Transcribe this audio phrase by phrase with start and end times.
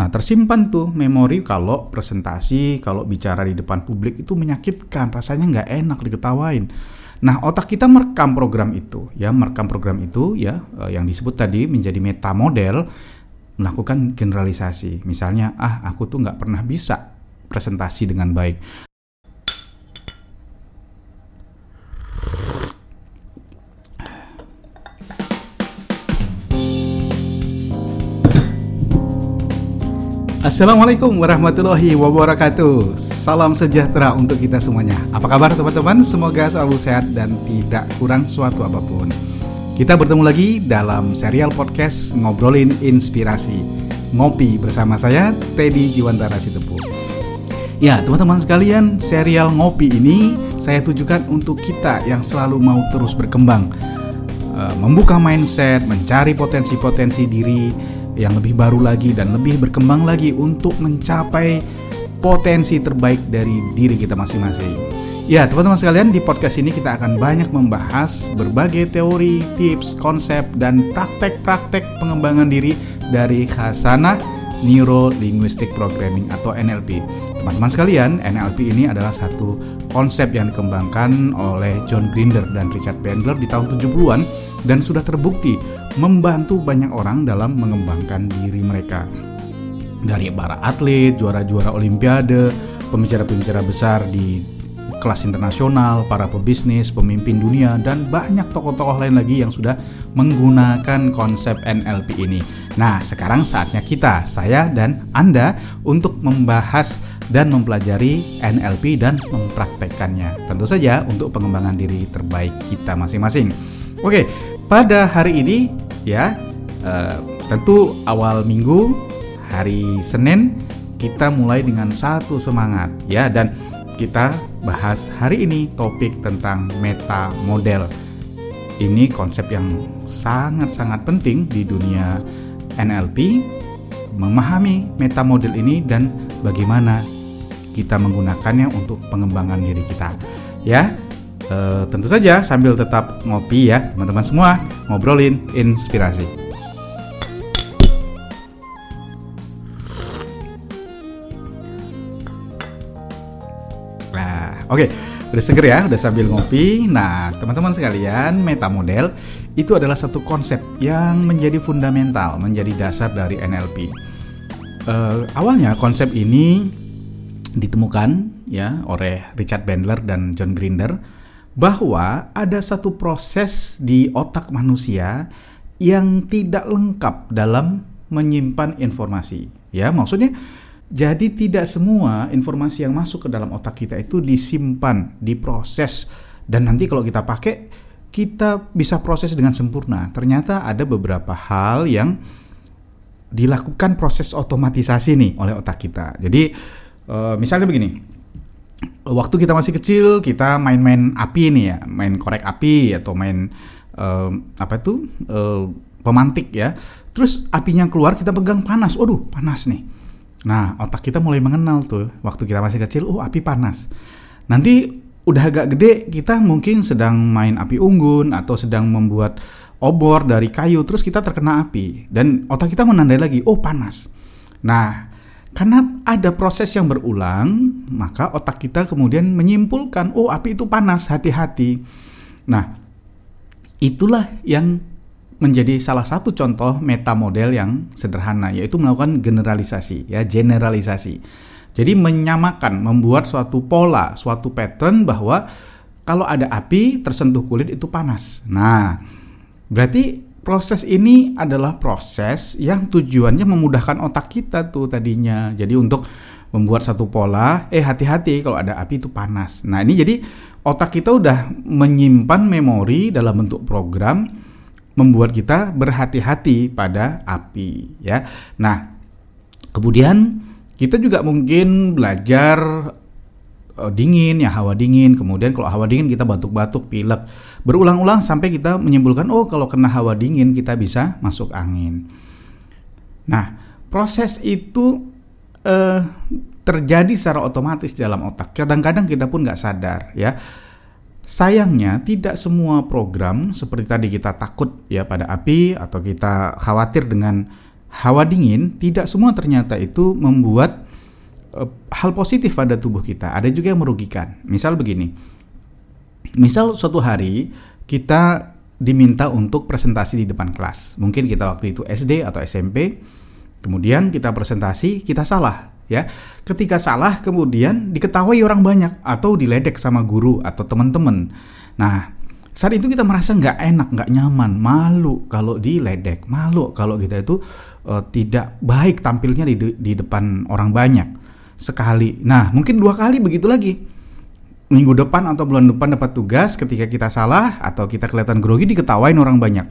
[0.00, 5.68] Nah, tersimpan tuh memori kalau presentasi, kalau bicara di depan publik itu menyakitkan, rasanya nggak
[5.68, 6.72] enak diketawain.
[7.20, 11.68] Nah, otak kita merekam program itu, ya, merekam program itu, ya, eh, yang disebut tadi
[11.68, 12.88] menjadi meta model,
[13.60, 15.04] melakukan generalisasi.
[15.04, 17.12] Misalnya, ah, aku tuh nggak pernah bisa
[17.52, 18.88] presentasi dengan baik.
[30.40, 32.96] Assalamualaikum warahmatullahi wabarakatuh.
[32.96, 34.96] Salam sejahtera untuk kita semuanya.
[35.12, 36.00] Apa kabar teman-teman?
[36.00, 39.12] Semoga selalu sehat dan tidak kurang suatu apa pun.
[39.76, 43.60] Kita bertemu lagi dalam serial podcast Ngobrolin Inspirasi.
[44.16, 46.80] Ngopi bersama saya Teddy Jiwantara Sitepu.
[47.76, 53.76] Ya, teman-teman sekalian, serial Ngopi ini saya tujukan untuk kita yang selalu mau terus berkembang,
[54.56, 60.76] eh, membuka mindset, mencari potensi-potensi diri yang lebih baru lagi dan lebih berkembang lagi untuk
[60.76, 61.64] mencapai
[62.20, 65.00] potensi terbaik dari diri kita masing-masing.
[65.30, 70.90] Ya, teman-teman sekalian, di podcast ini kita akan banyak membahas berbagai teori, tips, konsep, dan
[70.90, 72.74] praktek-praktek pengembangan diri
[73.14, 74.18] dari Khasana
[74.66, 76.98] Neuro Linguistic Programming atau NLP.
[77.40, 79.54] Teman-teman sekalian, NLP ini adalah satu
[79.94, 84.20] konsep yang dikembangkan oleh John Grinder dan Richard Bandler di tahun 70-an
[84.66, 85.56] dan sudah terbukti
[85.98, 89.08] membantu banyak orang dalam mengembangkan diri mereka.
[90.00, 92.52] Dari para atlet, juara-juara olimpiade,
[92.88, 94.60] pembicara-pembicara besar di
[95.00, 99.74] kelas internasional, para pebisnis, pemimpin dunia, dan banyak tokoh-tokoh lain lagi yang sudah
[100.12, 102.40] menggunakan konsep NLP ini.
[102.76, 107.00] Nah, sekarang saatnya kita, saya dan Anda, untuk membahas
[107.32, 110.50] dan mempelajari NLP dan mempraktekkannya.
[110.50, 113.50] Tentu saja untuk pengembangan diri terbaik kita masing-masing.
[114.00, 114.24] Oke,
[114.70, 115.66] pada hari ini
[116.06, 116.38] ya
[116.86, 117.18] uh,
[117.50, 118.94] tentu awal minggu
[119.50, 120.54] hari Senin
[120.94, 123.50] kita mulai dengan satu semangat ya dan
[123.98, 124.30] kita
[124.62, 127.90] bahas hari ini topik tentang meta model.
[128.80, 129.66] Ini konsep yang
[130.08, 132.22] sangat-sangat penting di dunia
[132.78, 133.44] NLP
[134.16, 136.08] memahami meta model ini dan
[136.46, 137.04] bagaimana
[137.76, 140.16] kita menggunakannya untuk pengembangan diri kita.
[140.64, 140.92] Ya,
[141.50, 146.22] Uh, tentu saja sambil tetap ngopi ya teman-teman semua ngobrolin inspirasi.
[154.14, 154.88] Nah, oke, okay.
[155.34, 156.86] udah seger ya, udah sambil ngopi.
[156.86, 159.10] Nah, teman-teman sekalian, meta model
[159.58, 163.90] itu adalah satu konsep yang menjadi fundamental, menjadi dasar dari NLP.
[164.86, 166.70] Uh, eh, awalnya konsep ini
[167.58, 170.94] ditemukan ya oleh Richard Bandler dan John Grinder
[171.58, 175.28] bahwa ada satu proses di otak manusia
[175.80, 179.48] yang tidak lengkap dalam menyimpan informasi.
[179.70, 180.34] Ya, maksudnya
[180.90, 186.10] jadi tidak semua informasi yang masuk ke dalam otak kita itu disimpan, diproses
[186.50, 187.70] dan nanti kalau kita pakai
[188.10, 190.10] kita bisa proses dengan sempurna.
[190.10, 192.18] Ternyata ada beberapa hal yang
[193.30, 196.18] dilakukan proses otomatisasi nih oleh otak kita.
[196.18, 196.50] Jadi
[197.06, 198.02] uh, misalnya begini,
[199.04, 203.52] waktu kita masih kecil kita main-main api nih ya, main korek api atau main
[203.96, 205.68] uh, apa itu uh,
[206.00, 206.72] pemantik ya.
[207.10, 209.82] Terus apinya keluar kita pegang panas, waduh panas nih.
[210.46, 213.90] Nah otak kita mulai mengenal tuh waktu kita masih kecil, oh api panas.
[214.48, 214.88] Nanti
[215.28, 219.36] udah agak gede kita mungkin sedang main api unggun atau sedang membuat
[219.80, 224.08] obor dari kayu terus kita terkena api dan otak kita menandai lagi, oh panas.
[224.64, 225.09] Nah
[225.50, 231.82] karena ada proses yang berulang, maka otak kita kemudian menyimpulkan, oh api itu panas, hati-hati.
[232.46, 232.78] Nah,
[233.82, 234.78] itulah yang
[235.42, 241.18] menjadi salah satu contoh meta model yang sederhana, yaitu melakukan generalisasi, ya generalisasi.
[241.74, 245.50] Jadi menyamakan, membuat suatu pola, suatu pattern bahwa
[246.06, 248.46] kalau ada api tersentuh kulit itu panas.
[248.46, 249.02] Nah,
[249.66, 255.52] berarti proses ini adalah proses yang tujuannya memudahkan otak kita tuh tadinya.
[255.52, 256.04] Jadi untuk
[256.50, 259.62] membuat satu pola, eh hati-hati kalau ada api itu panas.
[259.62, 260.14] Nah, ini jadi
[260.66, 264.26] otak kita udah menyimpan memori dalam bentuk program
[264.98, 268.26] membuat kita berhati-hati pada api ya.
[268.58, 268.90] Nah,
[269.70, 270.42] kemudian
[270.74, 272.58] kita juga mungkin belajar
[273.80, 275.16] uh, dingin ya hawa dingin.
[275.16, 277.24] Kemudian kalau hawa dingin kita batuk-batuk pilek.
[277.64, 282.06] Berulang-ulang sampai kita menyimpulkan oh kalau kena hawa dingin kita bisa masuk angin.
[283.24, 283.56] Nah
[283.88, 285.08] proses itu
[285.64, 286.00] uh,
[286.62, 288.52] terjadi secara otomatis dalam otak.
[288.52, 290.36] Kadang-kadang kita pun nggak sadar ya.
[291.30, 297.46] Sayangnya tidak semua program seperti tadi kita takut ya pada api atau kita khawatir dengan
[297.90, 300.89] hawa dingin tidak semua ternyata itu membuat
[301.90, 303.34] hal positif pada tubuh kita.
[303.34, 304.38] Ada juga yang merugikan.
[304.46, 305.10] Misal begini.
[306.38, 307.50] Misal suatu hari
[307.90, 310.96] kita diminta untuk presentasi di depan kelas.
[310.96, 313.02] Mungkin kita waktu itu SD atau SMP.
[313.60, 316.06] Kemudian kita presentasi, kita salah ya.
[316.46, 321.28] Ketika salah kemudian diketahui orang banyak atau diledek sama guru atau teman-teman.
[321.76, 322.16] Nah,
[322.56, 327.36] saat itu kita merasa nggak enak, nggak nyaman, malu kalau diledek, malu kalau kita itu
[327.84, 331.08] uh, tidak baik tampilnya di, di depan orang banyak
[331.60, 332.16] sekali.
[332.24, 333.76] Nah, mungkin dua kali begitu lagi.
[334.72, 339.18] Minggu depan atau bulan depan dapat tugas ketika kita salah atau kita kelihatan grogi diketawain
[339.20, 339.66] orang banyak.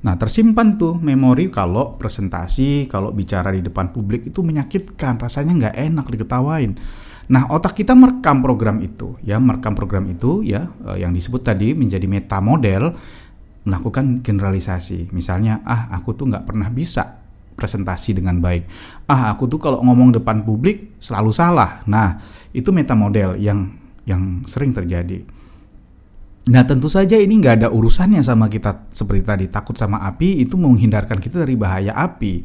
[0.00, 5.76] Nah, tersimpan tuh memori kalau presentasi, kalau bicara di depan publik itu menyakitkan, rasanya nggak
[5.76, 6.72] enak diketawain.
[7.30, 11.76] Nah, otak kita merekam program itu, ya, merekam program itu, ya, eh, yang disebut tadi
[11.76, 12.96] menjadi meta model,
[13.68, 15.12] melakukan generalisasi.
[15.12, 17.19] Misalnya, ah, aku tuh nggak pernah bisa
[17.60, 18.64] presentasi dengan baik.
[19.04, 21.84] Ah, aku tuh kalau ngomong depan publik selalu salah.
[21.84, 22.16] Nah,
[22.56, 23.68] itu meta model yang
[24.08, 25.20] yang sering terjadi.
[26.48, 30.56] Nah, tentu saja ini nggak ada urusannya sama kita seperti tadi takut sama api itu
[30.56, 32.40] menghindarkan kita dari bahaya api.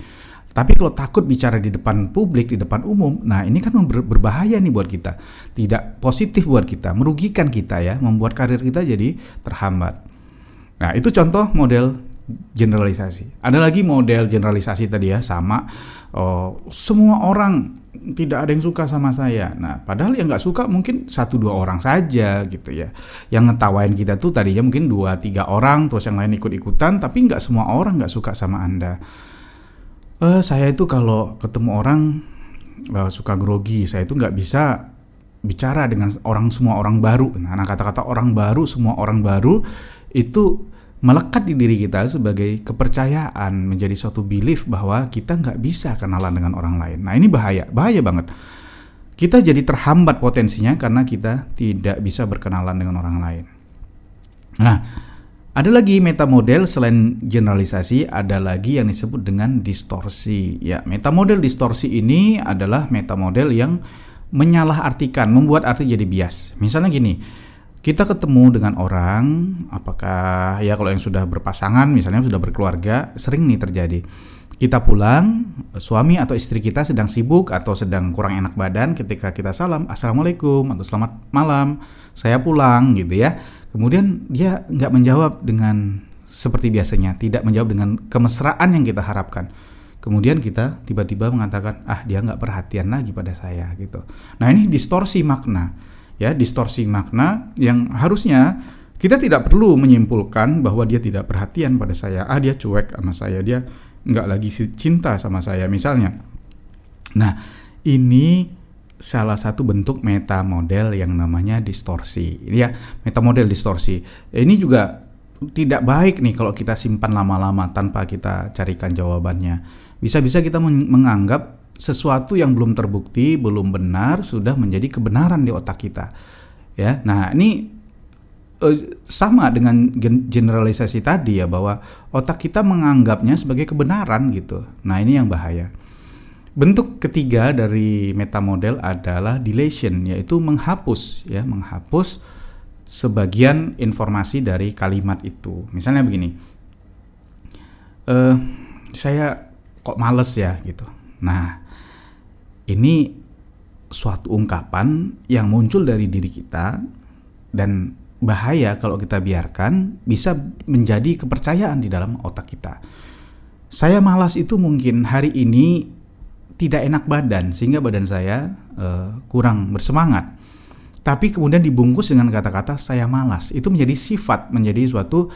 [0.55, 4.55] Tapi kalau takut bicara di depan publik, di depan umum, nah ini kan ber berbahaya
[4.55, 5.19] nih buat kita.
[5.51, 9.99] Tidak positif buat kita, merugikan kita ya, membuat karir kita jadi terhambat.
[10.79, 13.41] Nah, itu contoh model generalisasi.
[13.45, 15.65] Ada lagi model generalisasi tadi ya, sama
[16.17, 19.55] oh, semua orang tidak ada yang suka sama saya.
[19.55, 22.91] Nah, padahal yang nggak suka mungkin satu dua orang saja gitu ya.
[23.31, 27.29] Yang ngetawain kita tuh tadinya mungkin dua tiga orang, terus yang lain ikut ikutan, tapi
[27.29, 28.99] nggak semua orang nggak suka sama anda
[30.21, 31.99] uh, saya itu kalau ketemu orang
[32.93, 34.91] uh, suka grogi saya itu nggak bisa
[35.45, 39.61] bicara dengan orang semua orang baru nah kata-kata orang baru semua orang baru
[40.15, 40.65] itu
[41.05, 46.57] melekat di diri kita sebagai kepercayaan menjadi suatu belief bahwa kita nggak bisa kenalan dengan
[46.57, 48.33] orang lain nah ini bahaya bahaya banget
[49.13, 53.45] kita jadi terhambat potensinya karena kita tidak bisa berkenalan dengan orang lain
[54.57, 54.81] nah
[55.55, 60.59] ada lagi meta model selain generalisasi, ada lagi yang disebut dengan distorsi.
[60.59, 63.79] Ya, meta model distorsi ini adalah meta model yang
[64.35, 66.59] menyalahartikan, membuat arti jadi bias.
[66.59, 67.23] Misalnya gini,
[67.85, 73.61] kita ketemu dengan orang, apakah ya kalau yang sudah berpasangan, misalnya sudah berkeluarga, sering nih
[73.61, 74.01] terjadi.
[74.57, 79.53] Kita pulang, suami atau istri kita sedang sibuk atau sedang kurang enak badan ketika kita
[79.53, 81.77] salam, Assalamualaikum atau selamat malam,
[82.17, 83.37] saya pulang gitu ya
[83.75, 85.99] Kemudian dia nggak menjawab dengan
[86.31, 89.51] seperti biasanya, tidak menjawab dengan kemesraan yang kita harapkan.
[89.99, 94.07] Kemudian kita tiba-tiba mengatakan, ah dia nggak perhatian lagi pada saya gitu.
[94.39, 95.75] Nah ini distorsi makna,
[96.21, 98.61] ya distorsi makna yang harusnya
[98.95, 102.23] kita tidak perlu menyimpulkan bahwa dia tidak perhatian pada saya.
[102.25, 103.61] Ah dia cuek sama saya, dia
[104.05, 106.15] nggak lagi cinta sama saya misalnya.
[107.19, 107.31] Nah
[107.83, 108.49] ini
[108.95, 112.39] salah satu bentuk meta model yang namanya distorsi.
[112.47, 112.71] Ya,
[113.03, 113.99] meta model distorsi.
[114.31, 115.03] Ini juga
[115.51, 119.61] tidak baik nih kalau kita simpan lama-lama tanpa kita carikan jawabannya.
[119.99, 126.15] Bisa-bisa kita menganggap sesuatu yang belum terbukti, belum benar sudah menjadi kebenaran di otak kita.
[126.75, 127.03] Ya.
[127.03, 127.67] Nah, ini
[128.63, 129.91] uh, sama dengan
[130.27, 131.79] generalisasi tadi ya bahwa
[132.15, 134.63] otak kita menganggapnya sebagai kebenaran gitu.
[134.87, 135.71] Nah, ini yang bahaya.
[136.55, 142.23] Bentuk ketiga dari meta model adalah deletion, yaitu menghapus, ya, menghapus
[142.87, 145.67] sebagian informasi dari kalimat itu.
[145.75, 146.31] Misalnya begini,
[148.07, 148.39] uh,
[148.95, 149.51] saya
[149.83, 150.87] kok males ya, gitu.
[151.19, 151.64] Nah,
[152.65, 153.13] ini
[153.89, 156.81] suatu ungkapan yang muncul dari diri kita
[157.53, 160.33] dan bahaya kalau kita biarkan bisa
[160.65, 162.81] menjadi kepercayaan di dalam otak kita.
[163.69, 165.85] Saya malas itu mungkin hari ini
[166.55, 170.31] tidak enak badan sehingga badan saya uh, kurang bersemangat.
[171.05, 173.53] Tapi kemudian dibungkus dengan kata-kata saya malas.
[173.53, 175.29] Itu menjadi sifat, menjadi suatu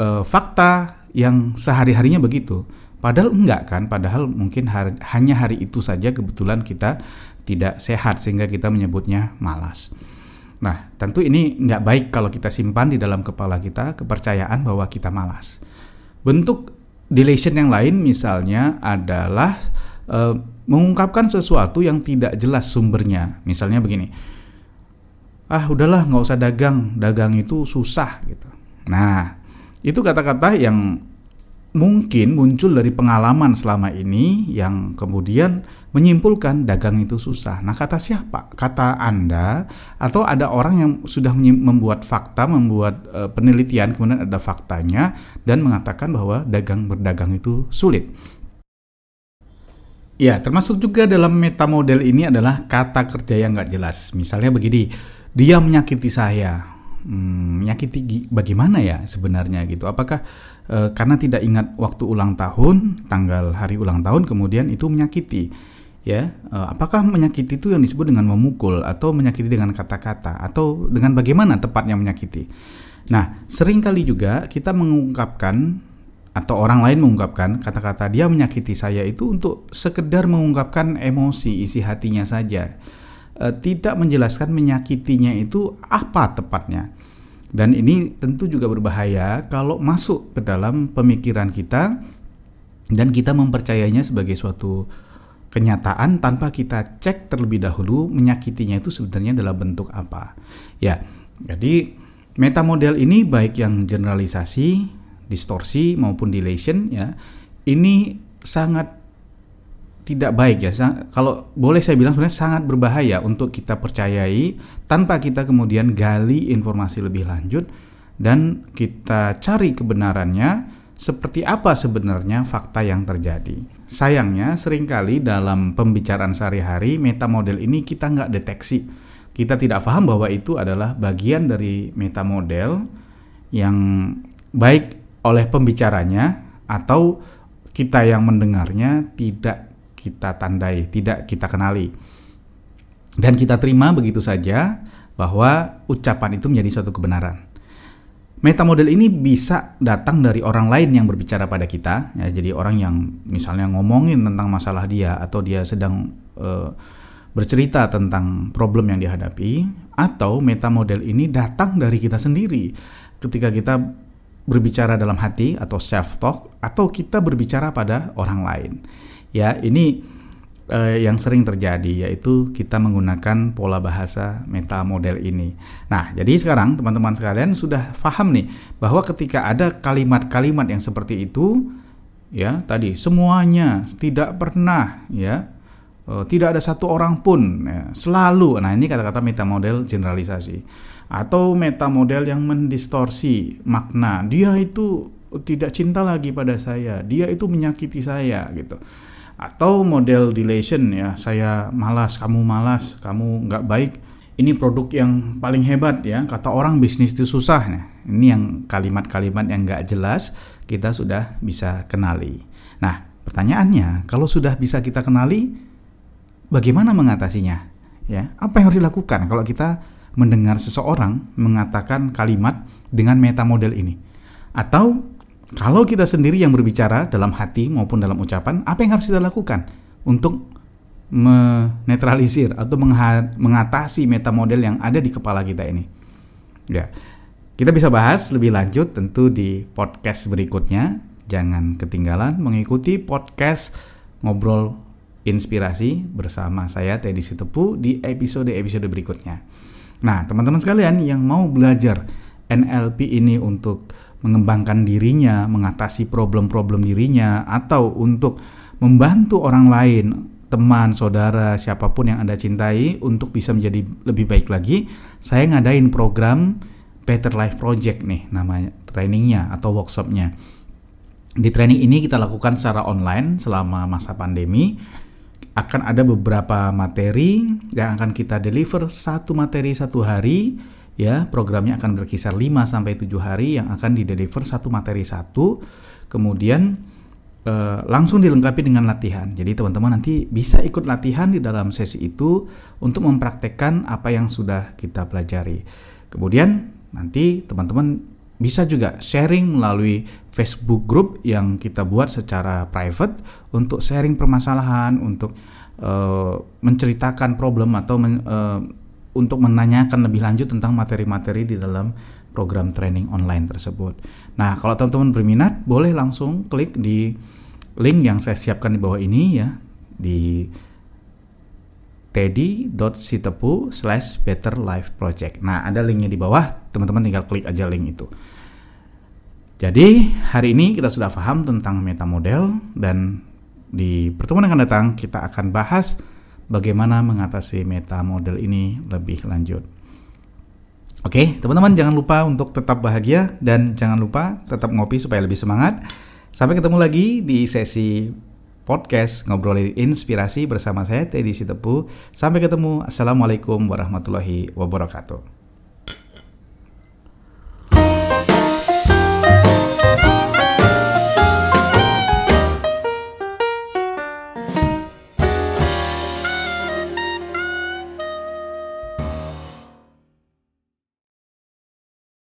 [0.00, 2.66] uh, fakta yang sehari-harinya begitu.
[2.96, 6.98] Padahal enggak kan, padahal mungkin hari, hanya hari itu saja kebetulan kita
[7.46, 9.94] tidak sehat sehingga kita menyebutnya malas.
[10.58, 15.12] Nah, tentu ini nggak baik kalau kita simpan di dalam kepala kita kepercayaan bahwa kita
[15.12, 15.60] malas.
[16.24, 16.72] Bentuk
[17.06, 19.60] delation yang lain misalnya adalah
[20.10, 20.34] uh,
[20.66, 23.38] mengungkapkan sesuatu yang tidak jelas sumbernya.
[23.46, 24.10] Misalnya begini,
[25.46, 28.48] ah udahlah nggak usah dagang, dagang itu susah gitu.
[28.90, 29.38] Nah,
[29.84, 30.98] itu kata-kata yang
[31.76, 35.60] mungkin muncul dari pengalaman selama ini yang kemudian
[35.92, 37.60] menyimpulkan dagang itu susah.
[37.60, 38.48] Nah, kata siapa?
[38.56, 39.68] Kata Anda
[40.00, 45.12] atau ada orang yang sudah membuat fakta, membuat uh, penelitian kemudian ada faktanya
[45.44, 48.08] dan mengatakan bahwa dagang berdagang itu sulit.
[50.16, 54.16] Ya, termasuk juga dalam meta model ini adalah kata kerja yang nggak jelas.
[54.16, 54.88] Misalnya begini,
[55.36, 56.75] dia menyakiti saya.
[57.06, 59.86] Hmm, menyakiti bagaimana ya sebenarnya gitu?
[59.86, 60.26] Apakah
[60.66, 65.54] e, karena tidak ingat waktu ulang tahun, tanggal hari ulang tahun, kemudian itu menyakiti?
[66.02, 71.14] Ya, e, apakah menyakiti itu yang disebut dengan memukul atau menyakiti dengan kata-kata atau dengan
[71.14, 72.50] bagaimana tepatnya menyakiti?
[73.14, 75.78] Nah, sering kali juga kita mengungkapkan
[76.34, 82.26] atau orang lain mengungkapkan kata-kata dia menyakiti saya itu untuk sekedar mengungkapkan emosi isi hatinya
[82.26, 82.76] saja
[83.36, 86.92] e, tidak menjelaskan menyakitinya itu apa tepatnya.
[87.52, 92.02] Dan ini tentu juga berbahaya kalau masuk ke dalam pemikiran kita
[92.92, 94.84] dan kita mempercayainya sebagai suatu
[95.48, 100.36] kenyataan tanpa kita cek terlebih dahulu menyakitinya itu sebenarnya adalah bentuk apa.
[100.82, 101.00] Ya
[101.40, 101.96] jadi
[102.36, 104.92] meta model ini baik yang generalisasi
[105.26, 107.16] distorsi maupun dilation ya
[107.66, 109.05] ini sangat
[110.06, 110.70] tidak baik ya
[111.10, 114.54] kalau boleh saya bilang sebenarnya sangat berbahaya untuk kita percayai
[114.86, 117.66] tanpa kita kemudian gali informasi lebih lanjut
[118.14, 123.60] dan kita cari kebenarannya seperti apa sebenarnya fakta yang terjadi.
[123.84, 128.88] Sayangnya sering kali dalam pembicaraan sehari-hari meta model ini kita nggak deteksi.
[129.36, 132.88] Kita tidak paham bahwa itu adalah bagian dari meta model
[133.52, 133.76] yang
[134.56, 134.96] baik
[135.28, 137.20] oleh pembicaranya atau
[137.76, 139.65] kita yang mendengarnya tidak
[140.06, 141.90] kita tandai, tidak kita kenali.
[143.18, 144.86] Dan kita terima begitu saja
[145.18, 147.42] bahwa ucapan itu menjadi suatu kebenaran.
[148.44, 152.76] Meta model ini bisa datang dari orang lain yang berbicara pada kita, ya, jadi orang
[152.76, 152.94] yang
[153.24, 156.68] misalnya ngomongin tentang masalah dia atau dia sedang uh,
[157.32, 159.64] bercerita tentang problem yang dihadapi,
[159.96, 162.76] atau meta model ini datang dari kita sendiri
[163.16, 163.80] ketika kita
[164.44, 168.72] berbicara dalam hati atau self talk atau kita berbicara pada orang lain.
[169.36, 170.00] Ya, ini
[170.72, 175.52] eh, yang sering terjadi yaitu kita menggunakan pola bahasa meta model ini.
[175.92, 178.48] Nah, jadi sekarang teman-teman sekalian sudah paham nih
[178.80, 181.68] bahwa ketika ada kalimat-kalimat yang seperti itu
[182.32, 185.52] ya, tadi semuanya tidak pernah ya
[186.08, 188.58] uh, tidak ada satu orang pun ya, selalu.
[188.62, 190.62] Nah, ini kata-kata meta model generalisasi
[191.06, 194.26] atau meta model yang mendistorsi makna.
[194.26, 195.14] Dia itu
[195.46, 198.78] tidak cinta lagi pada saya, dia itu menyakiti saya gitu.
[199.36, 203.92] Atau model delation ya, saya malas, kamu malas, kamu nggak baik.
[204.36, 207.62] Ini produk yang paling hebat ya, kata orang bisnis itu susah.
[207.68, 210.36] Nah, ini yang kalimat-kalimat yang nggak jelas
[210.68, 212.44] kita sudah bisa kenali.
[212.80, 215.56] Nah, pertanyaannya, kalau sudah bisa kita kenali,
[216.52, 217.72] bagaimana mengatasinya?
[218.06, 219.82] Ya, apa yang harus dilakukan kalau kita
[220.14, 223.98] mendengar seseorang mengatakan kalimat dengan meta model ini?
[224.52, 225.15] Atau
[225.54, 229.70] kalau kita sendiri yang berbicara dalam hati maupun dalam ucapan, apa yang harus kita lakukan
[230.02, 230.50] untuk
[231.06, 232.74] menetralisir atau
[233.38, 235.86] mengatasi meta model yang ada di kepala kita ini?
[236.66, 236.90] Ya.
[237.56, 240.98] Kita bisa bahas lebih lanjut tentu di podcast berikutnya.
[241.30, 243.70] Jangan ketinggalan mengikuti podcast
[244.26, 244.74] ngobrol
[245.26, 249.42] inspirasi bersama saya Teddy Sitepu di episode-episode berikutnya.
[250.02, 252.04] Nah, teman-teman sekalian yang mau belajar
[252.46, 253.90] NLP ini untuk
[254.24, 258.40] mengembangkan dirinya, mengatasi problem-problem dirinya, atau untuk
[258.80, 260.06] membantu orang lain,
[260.46, 264.86] teman, saudara, siapa pun yang Anda cintai untuk bisa menjadi lebih baik lagi,
[265.18, 266.60] saya ngadain program
[267.06, 270.34] Better Life Project nih namanya trainingnya atau workshopnya.
[271.36, 274.80] Di training ini kita lakukan secara online selama masa pandemi
[275.56, 280.56] akan ada beberapa materi yang akan kita deliver satu materi satu hari
[280.96, 285.60] ya programnya akan berkisar 5 sampai 7 hari yang akan di deliver satu materi satu
[286.08, 286.76] kemudian
[287.44, 289.28] eh, langsung dilengkapi dengan latihan.
[289.30, 292.48] Jadi teman-teman nanti bisa ikut latihan di dalam sesi itu
[292.82, 295.62] untuk mempraktekkan apa yang sudah kita pelajari.
[296.08, 303.24] Kemudian nanti teman-teman bisa juga sharing melalui Facebook group yang kita buat secara private
[303.56, 305.32] untuk sharing permasalahan, untuk
[305.80, 308.60] uh, menceritakan problem atau men, uh,
[309.16, 311.96] untuk menanyakan lebih lanjut tentang materi-materi di dalam
[312.36, 313.96] program training online tersebut.
[314.36, 317.16] Nah, kalau teman-teman berminat, boleh langsung klik di
[317.80, 319.56] link yang saya siapkan di bawah ini ya
[319.96, 320.44] di
[322.12, 325.40] teddy.sitepu slash better life project.
[325.40, 328.08] Nah, ada linknya di bawah, teman-teman tinggal klik aja link itu.
[329.56, 333.24] Jadi, hari ini kita sudah paham tentang meta model dan
[333.72, 335.96] di pertemuan yang akan datang kita akan bahas
[336.46, 339.62] bagaimana mengatasi meta model ini lebih lanjut.
[341.06, 345.86] Oke, teman-teman jangan lupa untuk tetap bahagia dan jangan lupa tetap ngopi supaya lebih semangat.
[346.34, 348.10] Sampai ketemu lagi di sesi
[348.66, 351.86] podcast ngobrolin inspirasi bersama saya Teddy Sitepu.
[352.10, 352.82] Sampai ketemu.
[352.82, 355.45] Assalamualaikum warahmatullahi wabarakatuh.